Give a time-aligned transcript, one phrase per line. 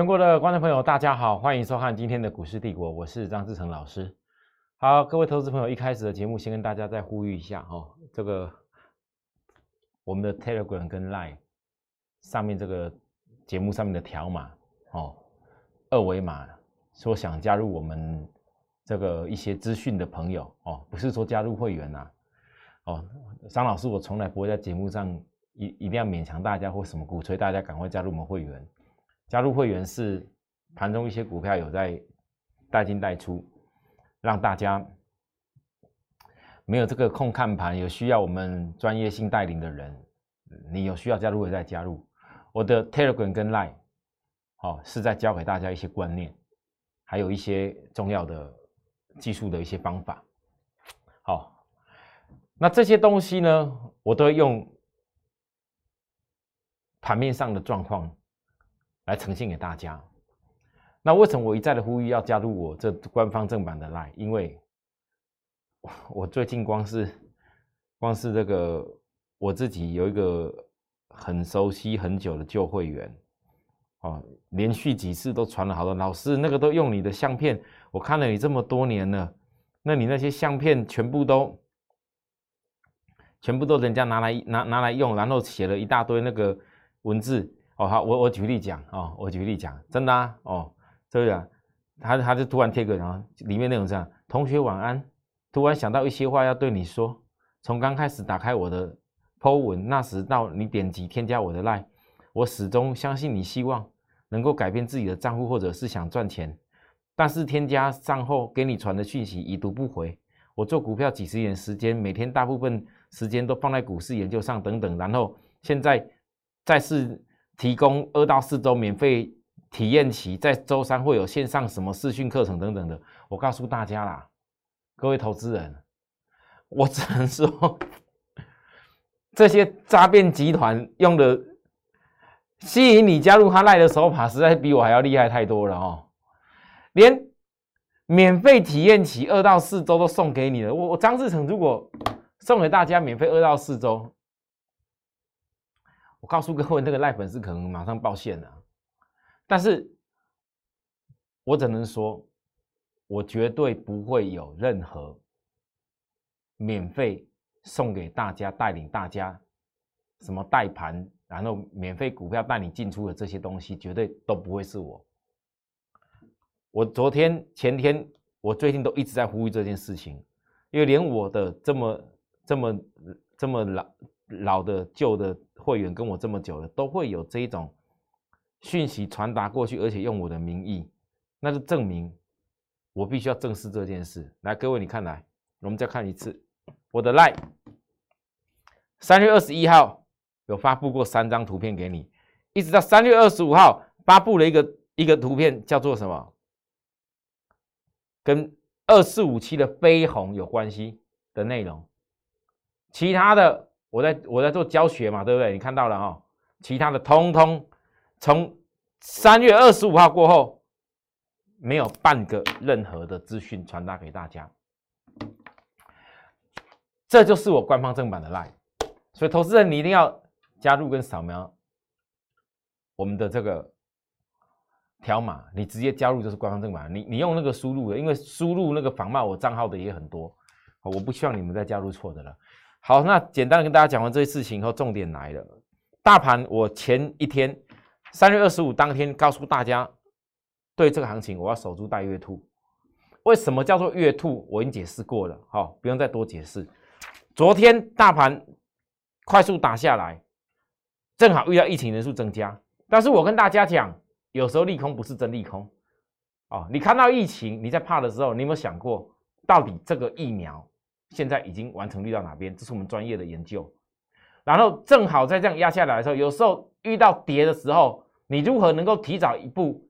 [0.00, 4.16] 全国的观众朋友，大家好，欢迎收看今天的股市帝国，我是张志成老师。
[4.78, 8.50] 好，各位投资朋友，一开始的节目先跟大家再呼吁一下哦，这个
[10.02, 11.36] 我们的 Telegram 跟 Line
[12.22, 12.90] 上面这个
[13.46, 14.50] 节目上面的条码
[14.92, 15.14] 哦，
[15.90, 16.48] 二维码，
[16.94, 18.26] 说想加入我们
[18.86, 22.10] 这个一些资讯的朋友哦，不是说加入会员呐，
[22.84, 23.04] 哦，
[23.50, 25.06] 张老师我从来不会在节目上
[25.52, 28.66] 一一定要勉强大家或什么鼓吹大家赶快加入我们会员，
[29.30, 30.28] 加入会员是
[30.74, 32.02] 盘中一些股票有在
[32.68, 33.42] 带进带出。
[34.20, 34.86] 让大家
[36.66, 40.06] 没有这个空看盘，有需要我们专业性带领的人，
[40.70, 42.06] 你有需要加入的再加入。
[42.52, 43.72] 我的 Telegram 跟 Line，
[44.56, 46.34] 好是在教给大家一些观念，
[47.02, 48.54] 还有一些重要的
[49.18, 50.22] 技术的一些方法。
[51.22, 51.64] 好，
[52.58, 54.70] 那这些东西呢，我都用
[57.00, 58.14] 盘面上的状况
[59.10, 60.00] 来呈现给大家。
[61.02, 64.12] 那为什么我一再的呼吁要加入我这官方正版的 Line？
[64.14, 64.56] 因为
[66.10, 67.12] 我最近光是
[67.98, 68.86] 光是这个
[69.38, 70.54] 我自己有一个
[71.08, 73.12] 很熟悉很久的旧会员
[74.02, 79.34] 哦，连续几次都传了好多老师，那个都用你的相片，我看了你这么多年了，
[79.82, 81.60] 那你那些相片全部都
[83.40, 86.56] 全部都人家拿来拿拿来用，然后写了一大堆那个
[87.02, 90.70] 文字哦，好，我我举例讲哦，我举例讲，真的啊哦。
[91.08, 91.48] 这样，
[91.98, 95.02] 他他就突然贴个，然后里面内容这样：同学晚安。
[95.50, 97.18] 突然想到一些话要对你说。
[97.62, 98.94] 从刚开始打开我的
[99.40, 101.86] Po 文那时到你点击添加我的 Line，
[102.34, 103.86] 我始终相信你希望
[104.28, 106.54] 能够改变自己的账户，或者是想赚钱。
[107.16, 110.18] 但是添加账后给你传的讯息已读不回。
[110.54, 114.98] 我做股票几十年时间，每天大部分时间都放在股市研究上等等。
[114.98, 116.06] 然后现在
[116.66, 117.18] 再次
[117.60, 119.30] 提供二到四周免费。
[119.70, 124.26] 体验期在周三会有线上什么视讯课程等等的，我告诉大家啦，
[124.96, 125.72] 各位投资人，
[126.68, 127.78] 我只能说，
[129.32, 131.40] 这些诈骗集团用的
[132.62, 136.02] 吸引你加入他赖的手法，实在比我还要厉害太多了哦！
[136.94, 137.24] 连
[138.06, 141.88] 免费体验期二到四周都送给你了，我我张志成如果
[142.40, 144.12] 送给大家免费二到四周，
[146.20, 148.62] 我告诉各位，那个赖粉丝可能马上爆线了。
[149.46, 149.90] 但是，
[151.44, 152.24] 我只能说，
[153.06, 155.18] 我绝对不会有任何
[156.56, 157.26] 免费
[157.64, 159.40] 送给大家、带领大家
[160.20, 165.04] 什么带盘，然后免费股票带你进出的这些东西，绝对都不会是我。
[166.70, 168.06] 我昨天、前天，
[168.40, 170.22] 我最近都一直在呼吁这件事情，
[170.70, 172.00] 因为连我的这么、
[172.44, 172.78] 这么、
[173.40, 173.94] 这么老
[174.28, 177.74] 老的旧的会员，跟我这么久了，都会有这一种。
[178.60, 180.86] 讯息传达过去，而且用我的名义，
[181.38, 182.14] 那就证明
[182.92, 184.30] 我必须要正视这件事。
[184.42, 185.24] 来，各位，你看来，
[185.60, 186.38] 我们再看一次
[186.90, 187.34] 我的 line，
[188.98, 190.04] 三月二十一号
[190.44, 192.10] 有发布过三张图片给你，
[192.52, 196.34] 一直到三月二十五号发布了一个一个图片，叫做什么？
[198.22, 198.54] 跟
[198.86, 201.00] 二四五七的飞鸿有关系
[201.32, 201.82] 的内容。
[202.92, 205.52] 其他的，我在我在做教学嘛，对不对？
[205.52, 206.22] 你看到了哈，
[206.60, 207.66] 其他的通通。
[208.18, 208.54] 从
[209.00, 210.62] 三月二十五号过后，
[211.58, 214.50] 没有半个任何的资讯传达给大家，
[217.08, 218.52] 这就是我官方正版的 line。
[219.14, 220.22] 所以投资人你一定要
[220.58, 221.50] 加入跟扫描
[222.96, 223.72] 我们的这个
[225.02, 226.94] 条码，你直接加入就是官方正版。
[226.94, 230.34] 你你用那个输入的，因为输入那个仿冒我账号的也很多，
[230.82, 232.36] 我不希望你们再加入错的了。
[232.80, 235.46] 好，那简单的跟大家讲完这些事情以后，重点来了，
[236.02, 237.56] 大盘我前一天。
[238.12, 239.88] 三月二十五当天告诉大家，
[240.74, 242.44] 对这个行情我要守株待月兔。
[243.22, 244.44] 为什么叫做月兔？
[244.50, 246.68] 我已经解释过了，好，不用再多解释。
[247.36, 248.44] 昨天大盘
[249.24, 250.20] 快速打下来，
[251.18, 252.60] 正好遇到疫情人数增加。
[252.88, 253.96] 但是我跟大家讲，
[254.32, 255.70] 有时候利空不是真利空
[256.48, 256.66] 哦。
[256.68, 259.08] 你看到疫情，你在怕的时候，你有没有想过，
[259.46, 260.68] 到底这个疫苗
[261.10, 262.56] 现在已经完成率到哪边？
[262.56, 263.72] 这是我们专业的研究。
[264.42, 266.68] 然后正好在这样压下来的时候，有时候。
[266.82, 269.86] 遇到跌的时候，你如何能够提早一步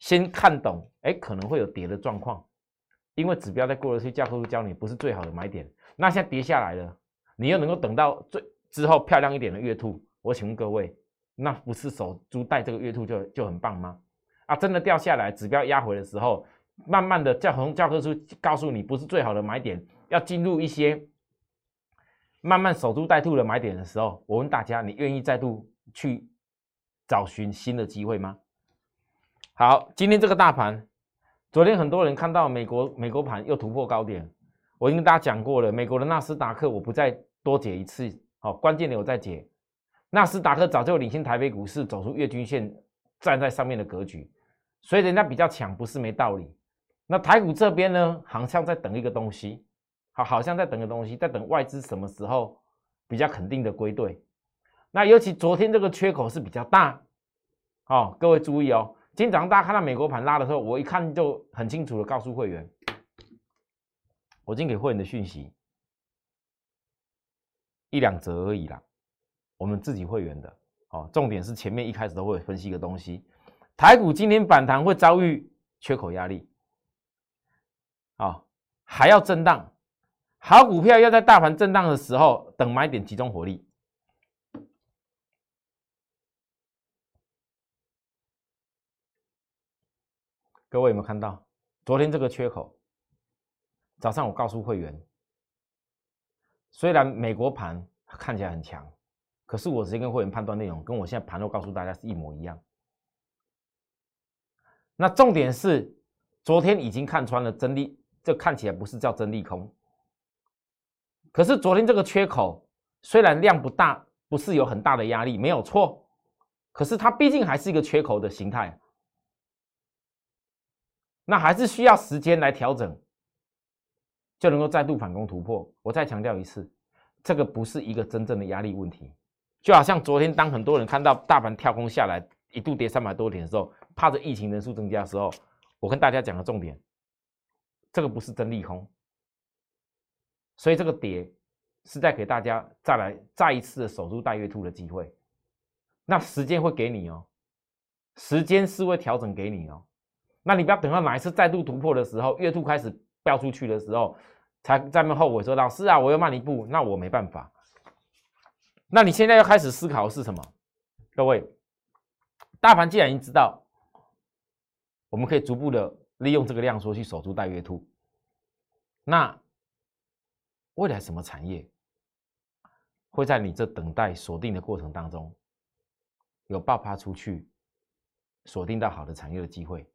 [0.00, 0.84] 先看懂？
[1.02, 2.44] 哎，可能会有跌的状况，
[3.14, 5.64] 因为指标在过了去教科书教你不是最好的买点。
[5.94, 6.96] 那现在跌下来了，
[7.36, 8.42] 你又能够等到最
[8.72, 10.04] 之后漂亮一点的月兔？
[10.20, 10.92] 我请问各位，
[11.36, 13.96] 那不是守株待这个月兔就就很棒吗？
[14.46, 16.44] 啊，真的掉下来，指标压回的时候，
[16.88, 19.80] 慢慢的教从教科书告诉你不是最好的买点，
[20.12, 21.02] 要进入一些
[22.40, 26.28] 慢慢守株待兔的买点的时候，我问大家，你愿意再度去？
[27.08, 28.38] 找寻新的机会吗？
[29.52, 30.86] 好，今天这个大盘，
[31.50, 34.26] 昨天很多人看到美国美国盘又突破高点，
[34.78, 37.10] 我已经跟大家讲过了，美国的纳斯达克我不再
[37.42, 38.08] 多解一次，
[38.38, 39.46] 好，关键的我再解。
[40.08, 42.72] 纳斯达克早就领先台北股市走出月均线，
[43.20, 44.30] 站在上面的格局，
[44.80, 46.50] 所以人家比较强不是没道理。
[47.06, 49.62] 那台股这边呢，好像在等一个东西，
[50.12, 52.60] 好，好像在等个东西，在等外资什么时候
[53.08, 54.22] 比较肯定的归队。
[54.90, 57.02] 那尤其昨天这个缺口是比较大，
[57.86, 58.94] 哦，各位注意哦。
[59.14, 62.70] 今天早上大家看到美国盘拉的时候，我一看就很清楚的告诉会员，
[64.44, 65.52] 我今天给会员的讯息
[67.90, 68.82] 一两折而已啦，
[69.56, 70.56] 我们自己会员的
[70.90, 71.08] 哦。
[71.10, 73.24] 重点是前面一开始都会分析一个东西，
[73.76, 75.50] 台股今天反弹会遭遇
[75.80, 76.46] 缺口压力，
[78.16, 78.42] 啊，
[78.84, 79.71] 还要震荡，
[80.44, 83.64] 好股票要在大盘震荡的时候等买点集中火力。
[90.68, 91.46] 各位有没有看到
[91.84, 92.76] 昨天这个缺口？
[94.00, 95.00] 早上我告诉会员，
[96.72, 98.84] 虽然美国盘看起来很强，
[99.46, 102.60] 可是我直接跟会员判断内容，跟我现在盘后告诉大家是一模一样。
[104.96, 105.96] 那重点是，
[106.42, 109.72] 昨天已经看穿了真利，这看起来不是叫真利空。
[111.32, 112.64] 可是昨天这个缺口
[113.02, 116.06] 虽然量不大，不是有很大的压力，没有错，
[116.70, 118.78] 可是它毕竟还是一个缺口的形态。
[121.24, 123.00] 那还是需要时间来调整，
[124.38, 125.68] 就能够再度反攻突破。
[125.80, 126.70] 我再强调一次，
[127.22, 129.12] 这个不是一个真正的压力问题。
[129.62, 132.20] 就好像昨天，当很多人看到大盘跳空下来，
[132.50, 135.32] 一度跌三百多点的时候，怕着疫情人数增加的时候，
[135.78, 136.78] 我跟大家讲的重点，
[137.92, 138.86] 这个不是真利空。
[140.56, 141.30] 所以这个跌
[141.84, 145.12] 是在给大家再来再一次的守住大月兔的机会。
[146.04, 147.24] 那时间会给你哦，
[148.16, 149.84] 时间是会调整给你哦。
[150.42, 154.16] 那你不要等到哪一次再度突破的时候，月兔开始飙出去的时候，
[154.64, 157.50] 才在那后悔说：“老师啊，我又慢了一步。”那我没办法。
[158.88, 160.54] 那你现在要开始思考是什么？
[161.14, 161.48] 各位，
[162.60, 163.64] 大盘既然已经知道，
[165.08, 167.86] 我们可以逐步的利用这个量缩去守住待月兔。
[169.04, 169.38] 那
[170.74, 171.68] 未来什么产业
[173.10, 175.34] 会在你这等待锁定的过程当中
[176.46, 177.46] 有爆发出去，
[178.46, 179.86] 锁定到好的产业的机会？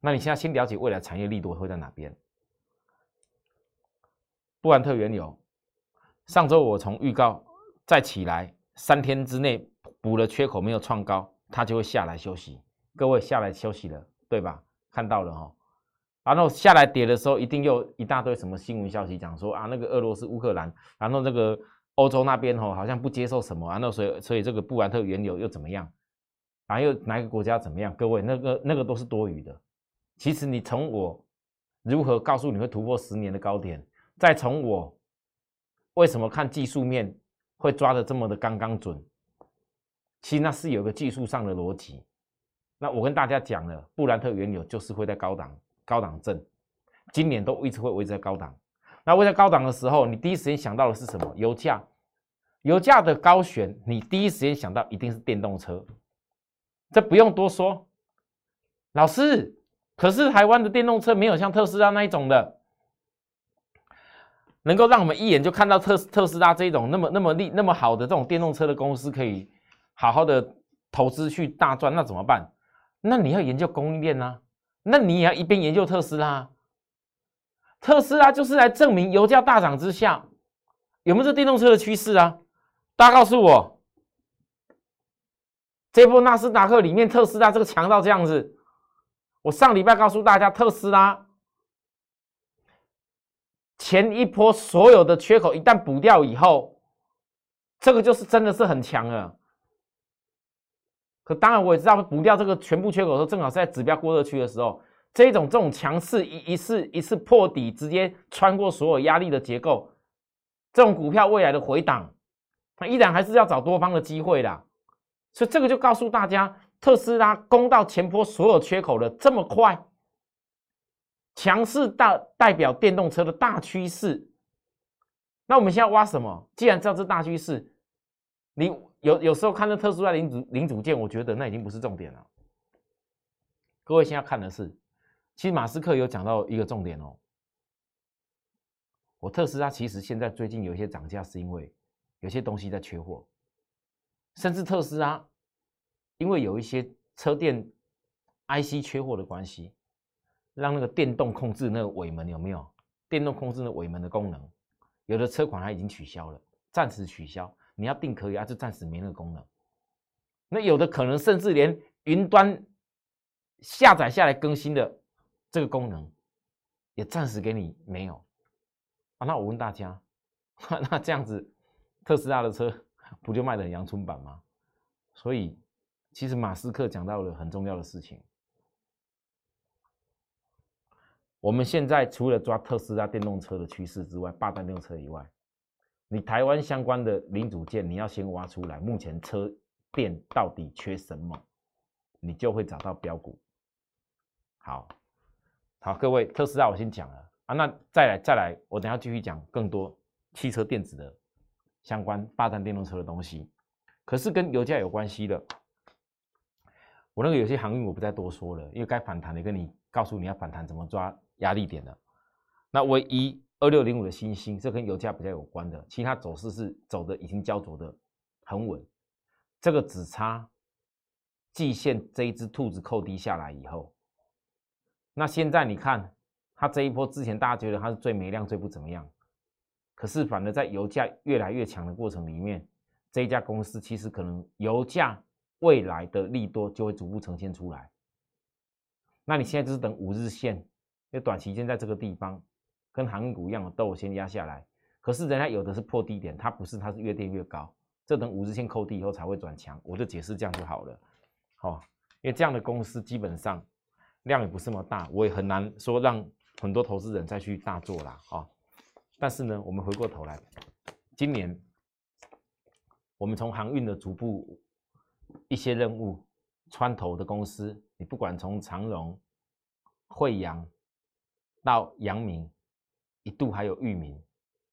[0.00, 2.14] 那你现在先了解未来产业力度会在哪边？
[4.60, 5.38] 布兰特原油，
[6.26, 7.44] 上周我从预告
[7.86, 9.70] 再起来，三天之内
[10.00, 12.60] 补了缺口没有创高，它就会下来休息。
[12.96, 14.62] 各位下来休息了，对吧？
[14.90, 15.54] 看到了哈。
[16.34, 21.58] 然后下来跌的时候，一定又一大堆什么新闻消息讲说啊，那个俄罗斯乌克兰，然后这个
[21.96, 25.90] 欧洲那边哦，好像不接受什么，然后所以所以这个布兰特原油又怎么样？
[26.66, 27.94] 然后又哪个国家怎么样？
[27.96, 29.60] 各位那个那个都是多余的。
[30.16, 31.24] 其实你从我
[31.82, 33.84] 如何告诉你会突破十年的高点，
[34.18, 34.96] 再从我
[35.94, 37.12] 为什么看技术面
[37.56, 39.02] 会抓的这么的刚刚准，
[40.22, 42.04] 其实那是有个技术上的逻辑。
[42.78, 45.54] 那我跟大家讲了，布兰特原油就是会在高档
[45.90, 46.40] 高档震，
[47.12, 48.54] 今年都一直会维持在高档。
[49.04, 51.32] 那位在高档的时候，你第一时间想到的是什么？
[51.34, 51.82] 油价，
[52.62, 55.84] 油价的高悬，你第一时间想到一定是电动车，
[56.92, 57.88] 这不用多说，
[58.92, 59.56] 老师。
[59.96, 62.60] 可是台湾的电动车没有像特斯拉那一种的，
[64.62, 69.50] 能够让我们一眼就看到特特斯拉这一种那么那么厉那么好的这种电动车的公司，可以
[69.92, 70.54] 好好的
[70.92, 72.50] 投资去大赚，那怎么办？
[73.00, 74.38] 那你要研究供应链呢？
[74.82, 76.50] 那你也要一边研究特斯拉。
[77.80, 80.26] 特斯拉就是来证明油价大涨之下
[81.02, 82.38] 有没有这电动车的趋势啊？
[82.94, 83.80] 大家告诉我，
[85.92, 88.54] 这波纳斯达克里面特斯拉这个强到这样子。
[89.42, 91.26] 我上礼拜告诉大家，特斯拉
[93.78, 96.82] 前一波所有的缺口一旦补掉以后，
[97.80, 99.39] 这个就是真的是很强了。
[101.30, 104.82] 可当然我也知道，补掉这个全部缺口的时候，正好是在指标过热区的时候，
[105.14, 109.88] 这种这种强势一一次一次破底，直接穿过所有压力的结构，
[110.72, 112.12] 这种股票未来的回档，
[112.74, 114.64] 它依然还是要找多方的机会的。
[115.32, 116.52] 所以这个就告诉大家。
[116.80, 119.84] 特斯拉攻到前坡所有缺口的这么快，
[121.34, 124.26] 强势大代表电动车的大趋势。
[125.46, 126.48] 那我们现在挖什么？
[126.56, 127.70] 既然知道这大趋势，
[128.54, 132.26] 你有有时候看到特斯拉零组零组件，我觉得那已经不是重点了。
[133.82, 134.68] 各位现在看的是，
[135.34, 137.16] 其实马斯克有讲到一个重点哦。
[139.18, 141.74] 我特斯拉其实现在最近有一些涨价，是因为
[142.20, 143.26] 有些东西在缺货，
[144.36, 145.26] 甚至特斯拉。
[146.18, 147.66] 因为有一些车电
[148.48, 149.72] IC 缺货的关系，
[150.52, 152.70] 让那个电动控制那个尾门有没有？
[153.08, 154.50] 电动控制那尾门的功能，
[155.06, 156.38] 有的车款它已经取消了，
[156.72, 157.50] 暂时取消。
[157.80, 159.42] 你要定可以，啊，就暂时没那个功能？
[160.50, 162.62] 那有的可能甚至连云端
[163.60, 165.00] 下载下来更新的
[165.50, 166.12] 这个功能，
[166.94, 168.22] 也暂时给你没有
[169.18, 169.26] 啊？
[169.26, 169.98] 那我问大家，
[170.90, 171.50] 那这样子
[172.04, 172.70] 特斯拉的车
[173.22, 174.42] 不就卖的很阳春版吗？
[175.14, 175.58] 所以，
[176.12, 178.22] 其实马斯克讲到了很重要的事情。
[181.40, 185.26] 我们现在除了抓特斯拉电动车的趋势之外，霸占电动车以外，
[186.12, 188.80] 你台湾相关的零组件，你要先挖出来。
[188.80, 189.48] 目前车
[189.92, 191.40] 电到底缺什么，
[192.18, 193.38] 你就会找到标股。
[194.58, 194.88] 好，
[195.78, 199.96] 好，各位，特斯拉我先讲了啊，那再来再来，我等下继续讲更多
[200.32, 201.14] 汽车电子的
[201.84, 203.48] 相关霸占电动车的东西。
[204.04, 205.40] 可是跟油价有关系的，
[207.14, 211.16] 我那个有些航运我不再多说了，因为该反弹的跟你告诉你要反弹怎么抓。
[211.36, 211.98] 压力点的，
[212.70, 217.94] 那唯一二六零五的星星，这跟油价比较有关的，其他走势是走的已经焦灼的
[218.44, 218.82] 很稳，
[219.60, 220.48] 这个只差
[221.52, 223.94] 季线这一只兔子扣低下来以后，
[225.12, 226.14] 那现在你看
[226.56, 229.06] 它这一波之前大家觉得它是最没量最不怎么样，
[229.94, 232.66] 可是反而在油价越来越强的过程里面，
[233.12, 235.22] 这一家公司其实可能油价
[235.58, 237.90] 未来的利多就会逐步呈现出来，
[239.26, 240.66] 那你现在就是等五日线。
[241.12, 242.40] 因为短期间在这个地方，
[242.92, 244.66] 跟航运股一样，都有先压下来。
[245.00, 247.72] 可是人家有的是破低点，它不是，它是越跌越高。
[248.04, 249.80] 这等五日线扣低以后才会转强。
[249.84, 251.00] 我就解释这样就好了。
[251.54, 251.80] 好，
[252.20, 253.64] 因为这样的公司基本上
[254.24, 256.28] 量也不是那么大，我也很难说让
[256.60, 258.18] 很多投资人再去大做啦。
[258.30, 258.46] 啊，
[259.18, 260.38] 但是呢，我们回过头来，
[261.16, 261.58] 今年
[263.16, 264.60] 我们从航运的逐步
[265.48, 266.26] 一些任务
[266.70, 269.18] 穿头的公司，你不管从长荣、
[270.08, 270.66] 惠阳。
[271.62, 272.50] 到阳明，
[273.22, 274.20] 一度还有域名，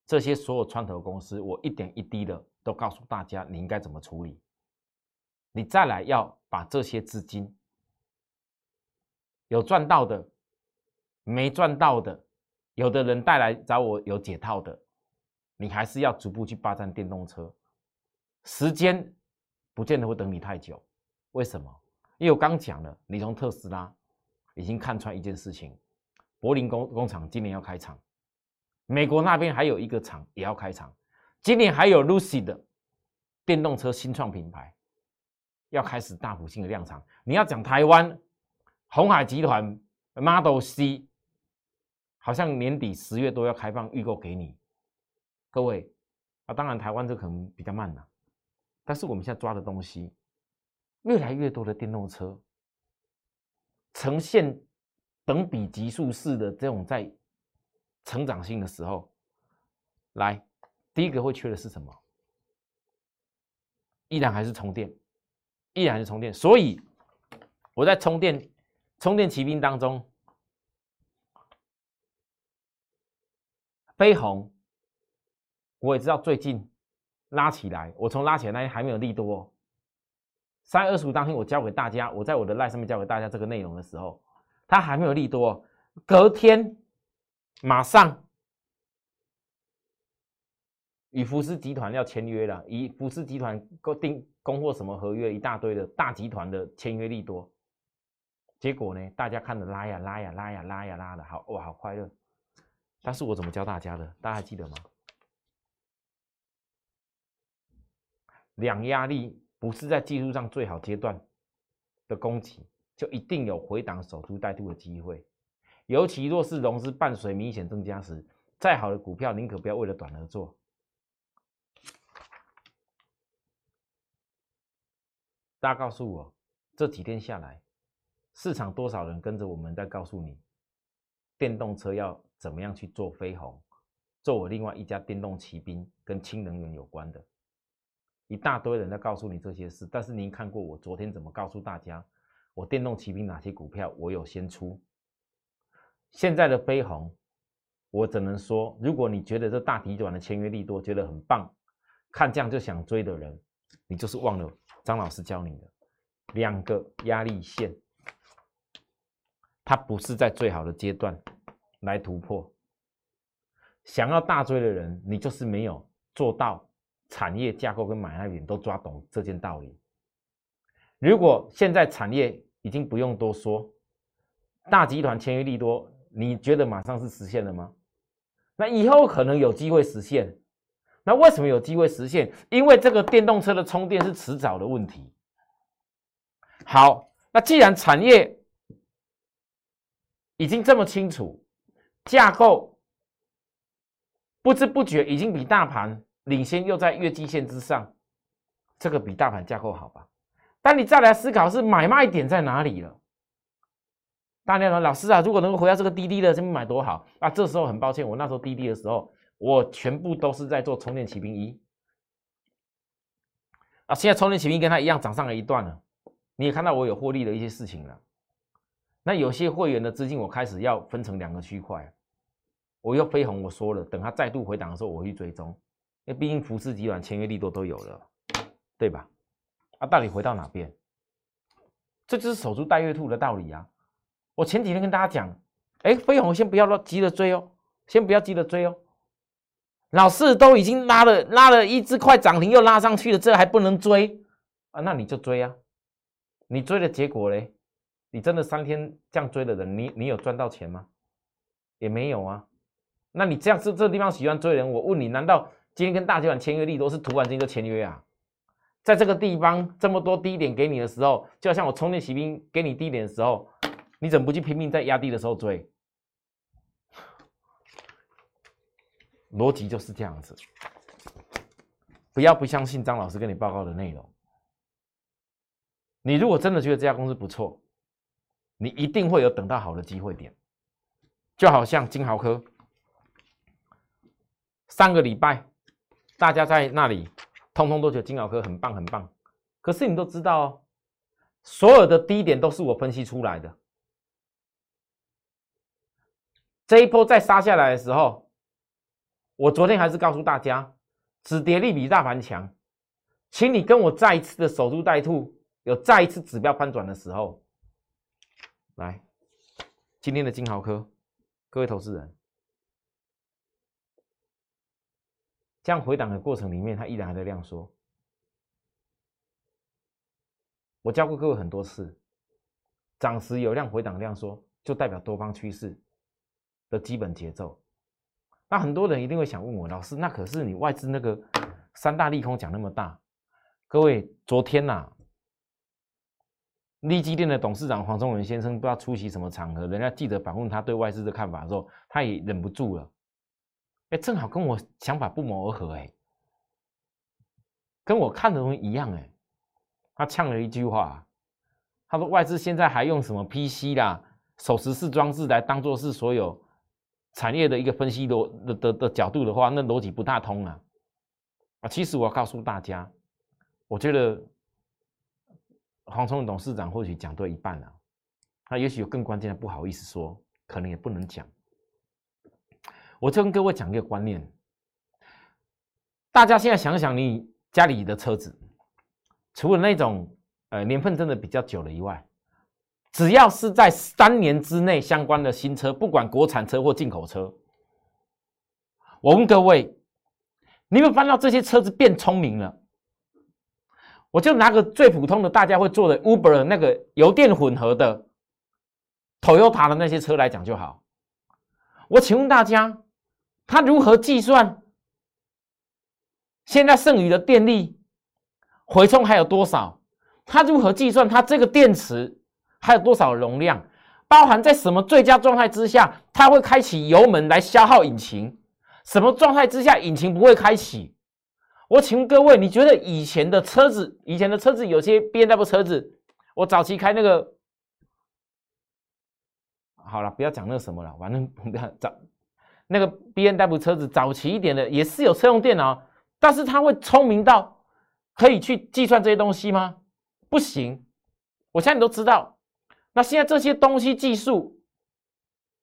[0.06, 4.40] 这些所有创投公司，我一点一滴的都告诉大家，你应该怎么处理。
[5.52, 7.54] 你再来要把这些资金
[9.48, 10.28] 有赚到的，
[11.24, 12.24] 没赚到的，
[12.76, 14.80] 有的人带来找我有解套的，
[15.58, 17.54] 你还是要逐步去霸占电动车。
[18.44, 19.14] 时间
[19.74, 20.82] 不见得会等你太久，
[21.32, 21.70] 为什么？
[22.18, 23.94] 因为我刚讲了，你从特斯拉
[24.56, 25.78] 已经看穿一件事情。
[26.40, 28.00] 柏林工工厂今年要开厂，
[28.88, 30.94] 美国那边还有一个厂也要开厂，
[31.44, 32.60] 今年还有 Lucy 的
[33.46, 34.76] 电动车新创品牌
[35.70, 37.02] 要开始大幅性的量产。
[37.24, 38.20] 你要讲台湾
[38.88, 39.80] 红海集团
[40.16, 41.06] Model C，
[42.18, 44.58] 好像年底十月都要开放预购给你，
[45.52, 45.92] 各位
[46.48, 48.08] 啊，当然台湾这可能比较慢了，
[48.84, 50.12] 但是我们现在抓的东西，
[51.04, 52.38] 越来越多的电动车
[53.94, 54.60] 呈现。
[55.26, 57.14] 等比级数式的这种在
[58.08, 59.12] 成长性的时候，
[60.14, 60.42] 来
[60.94, 61.94] 第一个会缺的是什么？
[64.08, 64.90] 依然还是充电，
[65.74, 66.34] 依然是充电。
[66.34, 66.80] 所以
[67.74, 68.50] 我在充电
[68.98, 70.10] 充电骑兵当中，
[73.98, 74.50] 飞鸿
[75.80, 76.66] 我也知道最近
[77.28, 79.54] 拉起来，我从拉起来那天还没有利多。
[80.64, 84.24] 三月二十五当天我教给大家，我在我的 line 上面教给大家这个内容的时候。
[84.66, 85.62] 它还没有利多，
[86.06, 86.74] 隔天
[87.64, 88.24] 马上
[91.10, 97.52] 与福斯集团要签约了，以福斯集团购订供货什么合约，一大堆的大集团的签约利多。
[98.60, 102.10] 结果呢，大家看着拉呀拉呀拉呀拉呀拉的，好哇，好快乐。
[103.02, 104.06] 但是我怎么教大家的？
[104.22, 104.78] 大家还记得吗？
[108.56, 111.20] 两压力不是在技术上最好阶段
[112.08, 112.68] 的攻击。
[112.96, 115.24] 就一定有回档守株待兔的机会，
[115.88, 118.24] 尤其若是融资伴随明显增加时，
[118.60, 120.56] 再好的股票宁可不要为了短而做。
[125.60, 126.34] 大家告诉我，
[126.76, 127.62] 这几天下来，
[128.34, 130.38] 市场多少人跟着我们在告诉你，
[131.38, 133.60] 电动车要怎么样去做飞鸿，
[134.22, 137.26] 做我另外一家电动骑兵跟氢能源有关的，
[138.28, 139.88] 一大堆人在告诉你这些事。
[139.90, 142.06] 但是您看过我昨天怎么告诉大家？
[142.54, 144.80] 我电动骑兵哪些股票我有先出？
[146.12, 147.16] 现在的飞鸿，
[147.92, 151.50] 我只能说，如果你觉得这大体短的签约力多，觉得很棒，
[152.12, 153.40] 看这样就想追的人，
[153.88, 154.52] 你就是忘了
[154.84, 155.72] 张老师教你的
[156.34, 157.76] 两个压力线，
[159.64, 161.20] 它不是在最好的阶段
[161.82, 162.52] 来突破。
[163.84, 166.68] 想要大追的人，你就是没有做到
[167.10, 169.80] 产业架构跟买卖点都抓懂这件道理。
[171.00, 173.72] 如果现在产业，已经不用多说，
[174.70, 177.72] 大集团签约利多，你觉得马上是实现了吗？
[178.56, 180.36] 那以后可能有机会实现。
[181.04, 182.32] 那为什么有机会实现？
[182.50, 185.14] 因为这个电动车的充电是迟早的问题。
[186.66, 188.38] 好，那既然产业
[190.38, 191.42] 已经这么清楚，
[192.06, 192.78] 架构
[194.42, 197.94] 不知不觉已经比大盘领先，又在月季线之上，
[198.80, 200.06] 这个比大盘架构好吧？
[200.62, 203.00] 但你再来思考是买卖点在哪里了？
[204.48, 207.30] 大家说，老师啊，如果能够回到这个滴滴的这边买多好啊！
[207.30, 211.60] 这时候很抱歉，我那时候滴滴的时候，我全部都是在做充电骑兵一
[213.88, 213.94] 啊。
[213.94, 215.82] 现在充电骑兵跟它一样涨上了一段了，
[216.38, 218.00] 你也看到我有获利的一些事情了。
[219.04, 221.94] 那有些会员的资金，我开始要分成两个区块。
[222.80, 225.50] 我又飞鸿，我说了，等它再度回档的时候，我会追踪，
[226.06, 228.02] 因为毕竟福斯集团签约力度都有了，
[228.78, 229.06] 对吧？
[229.80, 230.74] 啊，到底回到哪边？
[232.08, 233.68] 这就是守株待兔的道理啊！
[234.38, 235.36] 我前几天跟大家讲，
[235.82, 237.50] 哎，飞鸿先不要急着追哦，
[237.88, 238.76] 先不要急着追哦。
[239.90, 244.24] 老四都已经拉了拉了一只快涨停，又拉上去了，这还不能追
[244.70, 244.82] 啊？
[244.82, 245.52] 那你就追啊！
[246.46, 247.52] 你追的结果嘞？
[248.12, 250.86] 你真的三天这样追的人，你你有赚到钱吗？
[251.80, 252.46] 也没有啊。
[253.12, 254.72] 那你这样是这地方喜欢追人？
[254.72, 258.00] 我问你，难道今天跟大集团签约利都是突然间就签约啊？
[258.84, 263.50] 在这个地方这么多低点给你的时候，就像我充电骑兵给你低点的时候。
[264.00, 265.70] 你怎么不去拼命在压低的时候追？
[269.34, 270.36] 逻辑就是这样子。
[272.14, 274.10] 不要不相信张老师跟你报告的内容。
[276.02, 277.62] 你如果真的觉得这家公司不错，
[278.58, 280.34] 你一定会有等到好的机会点。
[281.36, 282.44] 就好像金豪科，
[284.70, 285.46] 上个礼拜
[286.18, 287.08] 大家在那里
[287.54, 289.08] 通通都觉得金豪科很棒很棒，
[289.62, 290.62] 可是你都知道哦，
[291.44, 293.56] 所有的低点都是我分析出来的。
[296.68, 298.30] 这一波再杀下来的时候，
[299.38, 300.76] 我昨天还是告诉大家，
[301.24, 302.54] 止跌力比大盘强，
[303.32, 307.42] 请你跟我再一次的守株待兔，有再一次指标翻转的时候，
[308.76, 309.02] 来，
[310.02, 310.86] 今天的金豪科，
[311.50, 312.16] 各位投资人，
[315.64, 317.74] 这样回档的过程里面，它依然还在量缩。
[320.82, 321.98] 我教过各位很多次，
[323.00, 325.82] 涨时有量回档量缩，就代表多方趋势。
[326.70, 327.60] 的基本节奏，
[328.50, 331.18] 那很多人一定会想问我，老师，那可是你外资那个
[331.76, 333.00] 三大利空讲那么大，
[333.68, 334.90] 各位，昨天呐，
[336.82, 342.92] 利基店的董事长黄忠文先生不知道出席什么场合，人家记者访问他对外资的看法的时候，他也忍不住了，
[343.92, 345.90] 哎，正好跟我想法不谋而合，哎，
[347.84, 349.10] 跟我看的东西一样，哎，
[349.96, 351.06] 他呛了一句话，
[351.88, 354.02] 他说外资现在还用什么 PC 啦，
[354.40, 356.42] 手持式装置来当做是所有。
[357.18, 360.60] 产业的一个分析逻的的的角度的话，那逻辑不大通啊！
[361.62, 362.88] 啊，其实我要告诉大家，
[363.68, 364.22] 我觉得
[365.86, 367.74] 黄聪董事长或许讲对一半了，
[368.46, 371.28] 他也许有更关键的，不好意思说，可能也不能讲。
[373.00, 374.32] 我就跟各位讲一个观念，
[376.12, 378.40] 大家现在想想，你家里的车子，
[379.34, 380.08] 除了那种
[380.50, 382.08] 呃年份真的比较久了以外，
[382.98, 387.32] 只要是在三年之内相关的新车，不管国产车或进口车，
[389.02, 389.72] 我问各位，
[390.68, 392.60] 你有没有发这些车子变聪明了？
[394.10, 398.08] 我就拿个最普通的大家会做的 Uber 那个油电混合的
[399.22, 400.82] Toyota 的那些车来讲就好。
[401.90, 402.82] 我请问大家，
[403.46, 404.64] 它如何计算
[406.46, 407.80] 现在剩余的电力
[408.66, 409.80] 回充还有多少？
[410.26, 412.17] 它如何计算它这个电池？
[412.60, 413.66] 还有多少容量？
[414.10, 418.40] 包含在什么最佳状态之下，它会开启油门来消耗引擎？
[418.86, 420.96] 什么状态之下引擎不会开启？
[421.68, 426.00] 我请问各位，你觉得以前的车子，以前的车子有些 B N W 车子，
[426.36, 427.34] 我早期开那个，
[429.76, 431.94] 好了，不要讲那个什么了，反正不要早
[432.68, 435.82] 那个 B N W 车子早期一点的也是有车用电脑，
[436.18, 437.62] 但是它会聪明到
[438.14, 439.76] 可以去计算这些东西吗？
[440.30, 440.86] 不行，
[441.52, 442.37] 我现在你都知道。
[442.98, 444.60] 那现在这些东西技术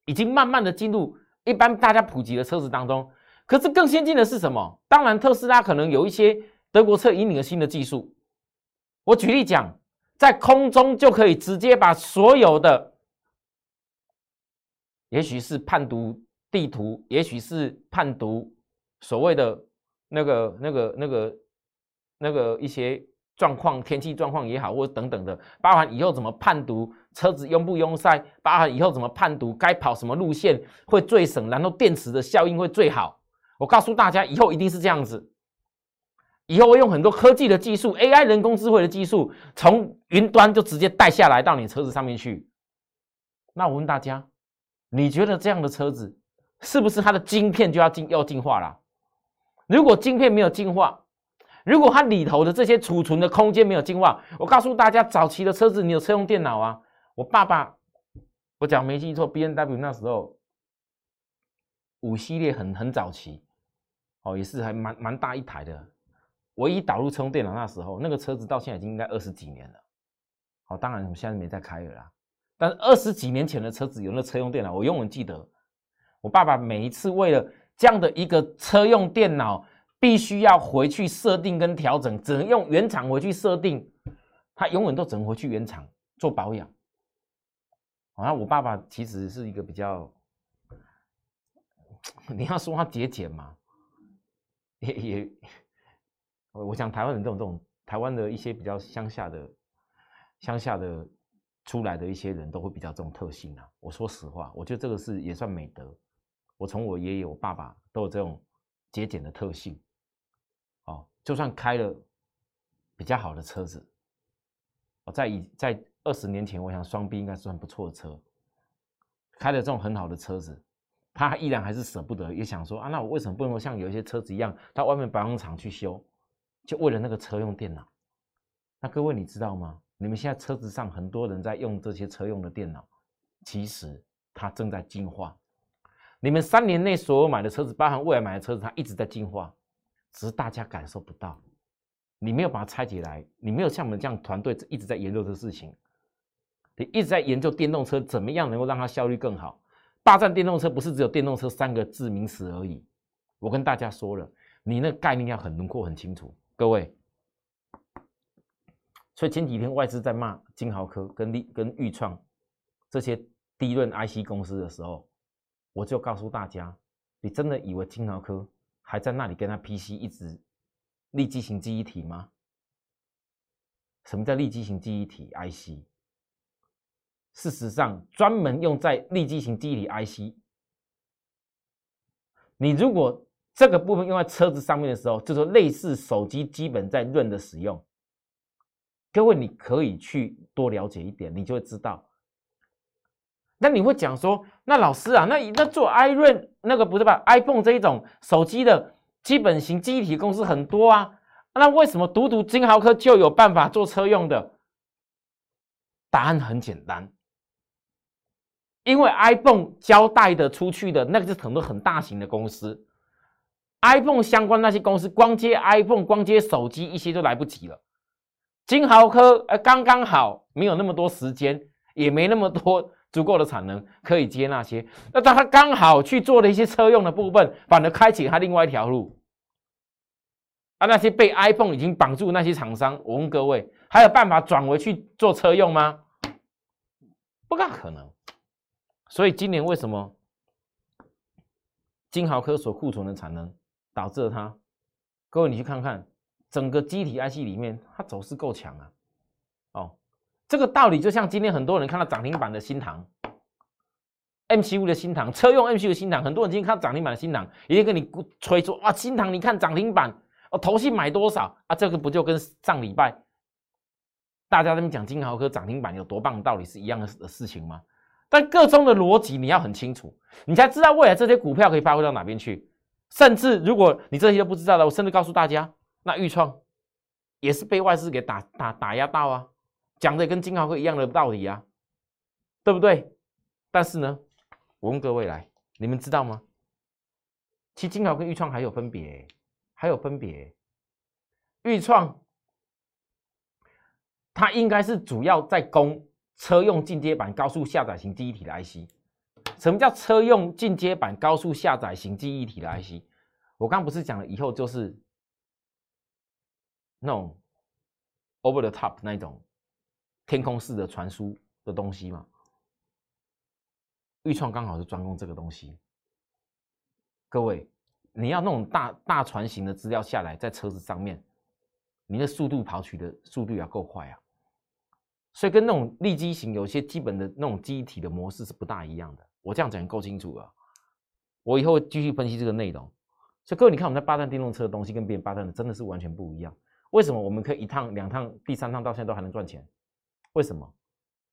[0.05, 3.11] 已经慢慢的进入一般大家普及的车子当中，
[3.45, 4.81] 可是更先进的是什么？
[4.87, 8.15] 当然特斯拉可能有一些德国车引领的新的技术。
[9.03, 9.77] 我举例讲，
[10.17, 12.95] 在空中就可以直接把所有的，
[15.09, 16.17] 也许是判读
[16.53, 18.55] 地图，也许是判读
[19.01, 19.61] 所谓的
[20.07, 21.37] 那个、那个、那个、
[22.19, 23.05] 那个一些
[23.37, 33.21] 状况、天气状况也好，或等等的，包含以后怎么判读车子拥不拥塞，包含以后怎么判读该跑什么路线会最省，然后电池的效应会最好。
[33.59, 35.31] 我告诉大家，以后一定是这样子。
[36.47, 42.47] 以后会用很多科技的技术，AI 人工智慧的技术，从云端就直接带下来到你车子上面去。
[43.55, 44.23] 那我问大家，
[44.91, 46.19] 你觉得这样的车子
[46.61, 48.77] 是不是它的晶片就要进要进化了？
[49.67, 51.01] 如果晶片没有进化，
[51.65, 56.79] 如果它里头的这些储存的空间没有进化，我告诉大家，早期的车子你有车用电脑啊。
[57.15, 57.77] 我爸爸，
[58.59, 60.37] 我讲没记错，B N W 那时候
[62.01, 63.45] 五系列很很早期，
[64.23, 65.89] 哦，也是还蛮蛮大一台的。
[66.57, 69.75] 唯一导入车用电脑那时候，那个车子到现在已经应该二十几年了。
[70.65, 72.11] 好，当然我们现在没在开了啦。
[72.57, 75.49] 但是二十几年前的车子有那车用电脑，我永远记得。
[76.21, 77.45] 我爸爸每一次为了
[77.77, 79.65] 这样的一个车用电脑，
[80.01, 83.89] 必须要回去设定跟调整，只能用原厂回去设定，
[84.55, 85.87] 他永远都只能回去原厂
[86.19, 86.69] 做保养。
[88.15, 90.13] 好，我爸爸其实是一个比较，
[92.31, 93.57] 你要说他节俭嘛，
[94.79, 95.33] 也也。
[96.53, 99.51] 我我想台湾人这种这种台湾的一些比较乡下的
[100.39, 101.05] 乡下的
[101.65, 103.69] 出来的一些人都会比较这种特性啊。
[103.81, 105.93] 我说实话，我觉得这个是也算美德。
[106.57, 108.41] 我从我爷爷、我爸爸都有这种
[108.93, 109.83] 节俭的特性。
[110.85, 111.93] 哦，就算开了
[112.95, 113.85] 比较好的车子，
[115.07, 118.21] 哦，在以在二十年前，我想双 B 应该算不错的车，
[119.39, 120.63] 开了这种很好的车子，
[121.15, 126.03] 他依然还是舍不得，也想说啊，那我为什么不能像有一些车子一样，到外面保养厂去修？
[126.67, 127.87] 就为了那个车用电脑，
[128.81, 129.81] 那各位你知道吗？
[129.97, 132.87] 你们现在车子上很多人在用这些车用的电脑，
[133.47, 134.03] 其实
[134.35, 135.37] 它正在进化。
[136.21, 139.55] 你们三年内所有买的车子，包含未来买的车子，它一直在进化，
[140.13, 141.41] 只是大家感受不到。
[142.19, 145.75] 你没有把它拆解来，你没有像我们这样团队一直在研究这事情，
[146.77, 149.63] 你一直在研究电动车怎么样能够让它效率更好。
[150.03, 152.85] 霸占电动车不是只有电动车三个字名词而已。
[153.39, 154.31] 我跟大家说了，
[154.63, 156.37] 你那概念要很轮廓很清楚。
[156.57, 156.97] 各位，
[159.15, 162.21] 所以前几天外资在骂金豪科跟立跟裕创
[162.91, 163.17] 这些
[163.57, 165.09] 低润 IC 公司的时候，
[165.73, 166.77] 我就告诉大家：
[167.21, 168.49] 你真的以为金豪科
[168.83, 170.39] 还在那里跟他 PC 一直
[171.13, 172.31] 立基型记忆体吗？
[174.05, 175.83] 什么叫立基型记忆体 IC？
[177.35, 180.35] 事实上，专门用在立基型记忆体 IC，
[182.57, 183.21] 你如果。
[183.57, 187.81] 这个部分用在车子上面的时候，就是类似手机基本在润的使用。
[189.13, 192.05] 各位，你可以去多了解一点，你就会知道。
[193.59, 201.17] 那你会讲说，那老师啊，那那做 i 润那个不是吧？iPhone 这一种手机的基本型记忆体公司很多啊，
[201.55, 204.59] 那为什么独独金豪科就有办法做车用的？
[206.11, 207.09] 答案很简单，
[208.85, 212.87] 因为 iPhone 交代的出去的那个是很多很大型的公司。
[213.83, 217.79] iPhone 相关那些公司，光接 iPhone，光接手机一些就来不及了。
[218.67, 221.61] 金豪科呃刚刚好，没有那么多时间，
[221.95, 224.87] 也没那么多足够的产能 可以接那些。
[225.13, 229.19] 那当他刚好去做了一些车用的部分，反而开启他另外一条路。
[230.79, 236.01] 啊，那些被 iPhone 已经绑住那些厂商，我问各位，还有办法转回去做车用吗？
[237.49, 238.11] 不大可能。
[239.15, 240.13] 所以今年为什么
[242.11, 243.49] 金豪科所库存的产能？
[243.93, 244.53] 导致了它，
[245.31, 246.05] 各位你去看看
[246.51, 248.91] 整个机体 IC 里面，它走势够强啊！
[249.75, 249.97] 哦，
[250.49, 253.07] 这个道理就像今天很多人看到涨停板的新塘
[254.49, 260.13] ，M75 的新塘，车用 M75 的新塘，很多人今天看到涨停板的新塘，也跟你吹说哇，新塘你看涨停板，
[260.51, 261.77] 哦，头信买多少啊？
[261.77, 263.17] 这个不就跟上礼拜
[264.49, 267.81] 大家在那讲金豪科涨停板有多棒，道理是一样的的事情吗？
[268.35, 270.13] 但各中的逻辑你要很清楚，
[270.45, 272.69] 你才知道未来这些股票可以发挥到哪边去。
[273.11, 276.53] 甚至如果你这些都不知道的，我甚至告诉大家，那豫创
[277.39, 279.47] 也是被外资给打打打压到啊，
[280.01, 281.63] 讲的跟金豪哥一样的道理啊，
[282.65, 283.09] 对不对？
[283.71, 284.19] 但是呢，
[284.81, 286.43] 我问各位来，你们知道吗？
[287.77, 289.29] 其实金豪跟豫创还有分别，
[289.75, 290.53] 还有分别。
[291.63, 292.21] 豫创
[294.33, 296.05] 它应该是主要在供
[296.37, 298.91] 车用进阶版高速下载型记忆体的 IC。
[299.59, 303.03] 什么叫车用进阶版高速下载型记忆体的 IC？
[303.57, 304.95] 我刚不是讲了，以后就是
[306.99, 307.39] 那种
[308.43, 309.41] over the top 那种
[310.27, 312.27] 天空式的传输的东西嘛？
[314.25, 315.79] 预创刚好是专攻这个东西。
[317.29, 317.69] 各位，
[318.13, 321.23] 你要那种大大船型的资料下来在车子上面，
[322.07, 324.19] 你的速度跑取的速度要够快啊。
[325.35, 329.27] 所以跟那种立基型有些基本的那种机体的模式是不大一样的。
[329.43, 330.51] 我这样讲够清楚了。
[331.43, 332.91] 我以后继续分析这个内容。
[333.45, 336.57] 所以各位，你看我们在八段电动车的东西跟别人八段的真的是完全不一样。
[336.93, 339.67] 为什么我们可以一趟、两趟、第三趟到现在都还能赚钱？
[340.33, 340.73] 为什么？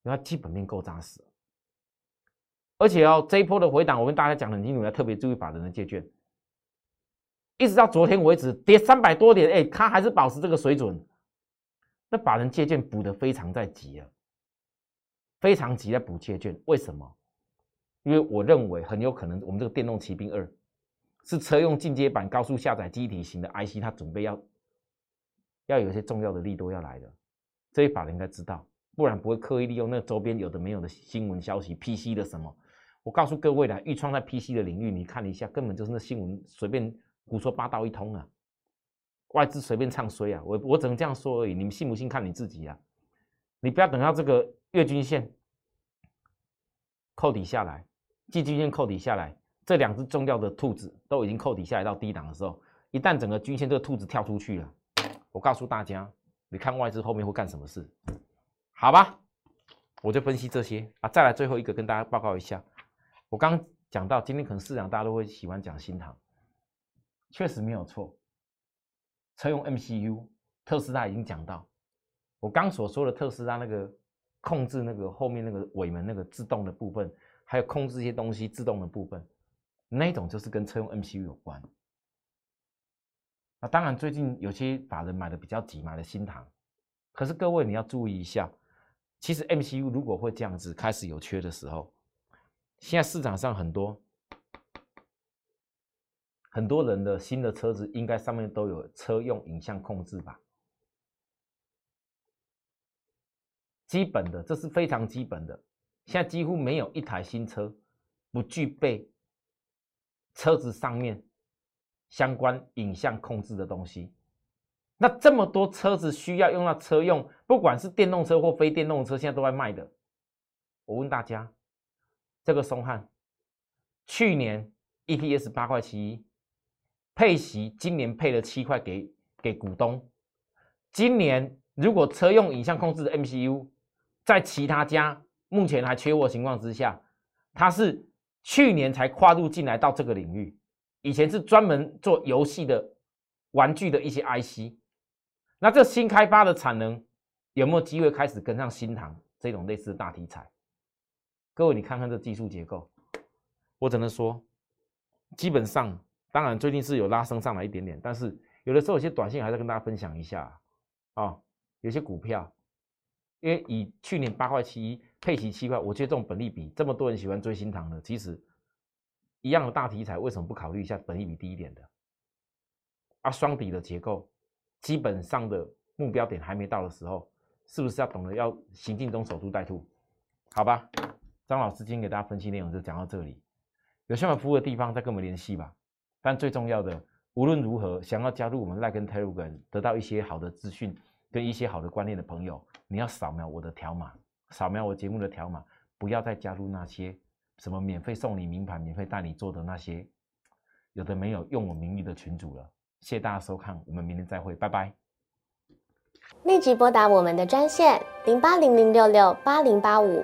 [0.04, 1.24] 因为它基本面够扎实。
[2.80, 6.04] 而且哦，这一波的回档，我跟大家讲很清楚，要特别注意法人的借券。
[7.58, 11.00] 一直到昨天为止，跌三百多点，哎，它还是保持这个水准。
[12.12, 14.08] 那法人借券补的非常在急啊，
[15.40, 16.56] 非常急在补借券。
[16.66, 17.10] 为什么？
[18.04, 20.46] 因为我认为很有可能，我们这个电动骑兵二
[21.24, 24.44] 是车用进阶版高速下载机体型的 IC，它准备要
[25.68, 27.14] 要有一些重要的利多要来的，
[27.72, 32.54] 这一法人应该知道，不然不会刻意利用那周边有的没有的新闻消息，PC 的什么。
[33.04, 36.94] 我告诉各位了，预创在 PC 的领域，你看了一下，根本就是那新闻随便
[37.26, 38.28] 胡说八道一通啊，
[39.34, 42.78] 外资随便唱衰啊，我我只能这样说而已，你们信不信看你自己啊，
[43.60, 45.32] 你不要等到这个月均线
[47.16, 47.86] 扣底下来，
[48.30, 52.60] 季均线扣底下来，这两只重要的兔子都已经扣底下来到低档的时候，
[52.92, 54.74] 一旦整个均线这个兔子跳出去了，
[55.32, 56.12] 我告诉大家，
[56.50, 57.90] 你看外资后面会干什么事？
[58.74, 59.18] 好吧，
[60.02, 62.62] 我就分析这些啊，再来最后一个跟大家报告一下。
[63.30, 66.18] 我刚讲到，今天可能市场大家都会喜欢讲新塘，
[67.30, 68.14] 确实没有错。
[69.42, 70.24] 车用 MCU，
[70.64, 71.68] 特斯拉已经讲到，
[72.40, 73.92] 我刚所说的特斯拉那个
[74.40, 77.12] 控制那个后面那个尾门那个自动的部分，
[77.44, 79.28] 还有控制一些东西自动的部分，
[79.90, 81.60] 那种就是跟车用 MCU 有关。
[83.60, 86.48] 那当然，最近有些法人买的比较急，买了新塘，
[87.12, 88.48] 可是各位你要注意一下，
[89.20, 91.92] 其实 MCU 如果会这样子开始有缺的时候。
[92.78, 94.00] 现在市场上很多
[96.54, 100.40] 很多人的新的车子，应该上面都有车用影像控制吧？
[103.88, 105.60] 基本的，这是非常基本的。
[106.06, 107.74] 现在几乎没有一台新车
[108.32, 109.10] 不具备
[110.36, 111.22] 车子上面
[112.10, 114.14] 相关影像控制的东西。
[114.98, 119.90] 那这么多车子需要用到车用，不管是电动车或非电动车，现在都在卖的。
[120.86, 121.52] 我问大家。
[122.44, 123.08] 这个松汉
[124.08, 124.74] 去年
[125.06, 126.26] EPS 八块七一，
[127.16, 130.04] 配息今年配了七块给给股东。
[130.92, 133.68] 今年如果车用影像控制的 MCU
[134.26, 137.02] 在其他家目前还缺货情况之下，
[137.54, 138.06] 它是
[138.44, 140.58] 去年才跨入进来到这个领域，
[141.02, 142.94] 以前是专门做游戏的
[143.52, 144.74] 玩具的一些 IC。
[145.60, 147.04] 那这新开发的产能
[147.54, 150.50] 有没有机会开始跟上新塘这种类似的大题材？
[151.54, 152.90] 各位，你看看这技术结构，
[153.78, 154.42] 我只能说，
[155.38, 156.00] 基本上，
[156.32, 160.60] 当然最近是有拉升上来一点点，但是有的时候有些短线还是跟大家分享一下
[161.14, 161.38] 啊，
[161.82, 162.50] 有些股票，
[163.42, 168.42] 因为以去年八块七一配齐七块，我觉得这种本利比这么多人喜欢追新塘的，其实
[169.42, 171.90] 一样的大题材，为什么不考虑一下本利比低一点的？
[173.22, 174.32] 啊，双底的结构，
[174.80, 177.30] 基本上的目标点还没到的时候，
[177.66, 179.86] 是不是要懂得要行进中守株待兔？
[180.54, 180.90] 好吧。
[181.48, 183.38] 张老师今天给大家分析内容就讲到这里，
[184.08, 185.76] 有需要服务的地方再跟我们联系吧。
[186.22, 187.04] 但最重要的，
[187.34, 190.96] 无论如何想要加入我们赖根 Telegram，得到一些好的资讯
[191.32, 194.14] 跟一些好的观念的朋友，你要扫描我的条码，
[194.52, 195.64] 扫描我节目的条码，
[195.98, 197.18] 不要再加入那些
[197.58, 200.06] 什么免费送你名牌、免费带你做的那些
[200.94, 202.70] 有的没有用我名义的群主了。
[203.00, 204.94] 谢谢大家收看，我们明天再会，拜拜。
[206.44, 210.24] 立即拨打我们的专线零八零零六六八零八五。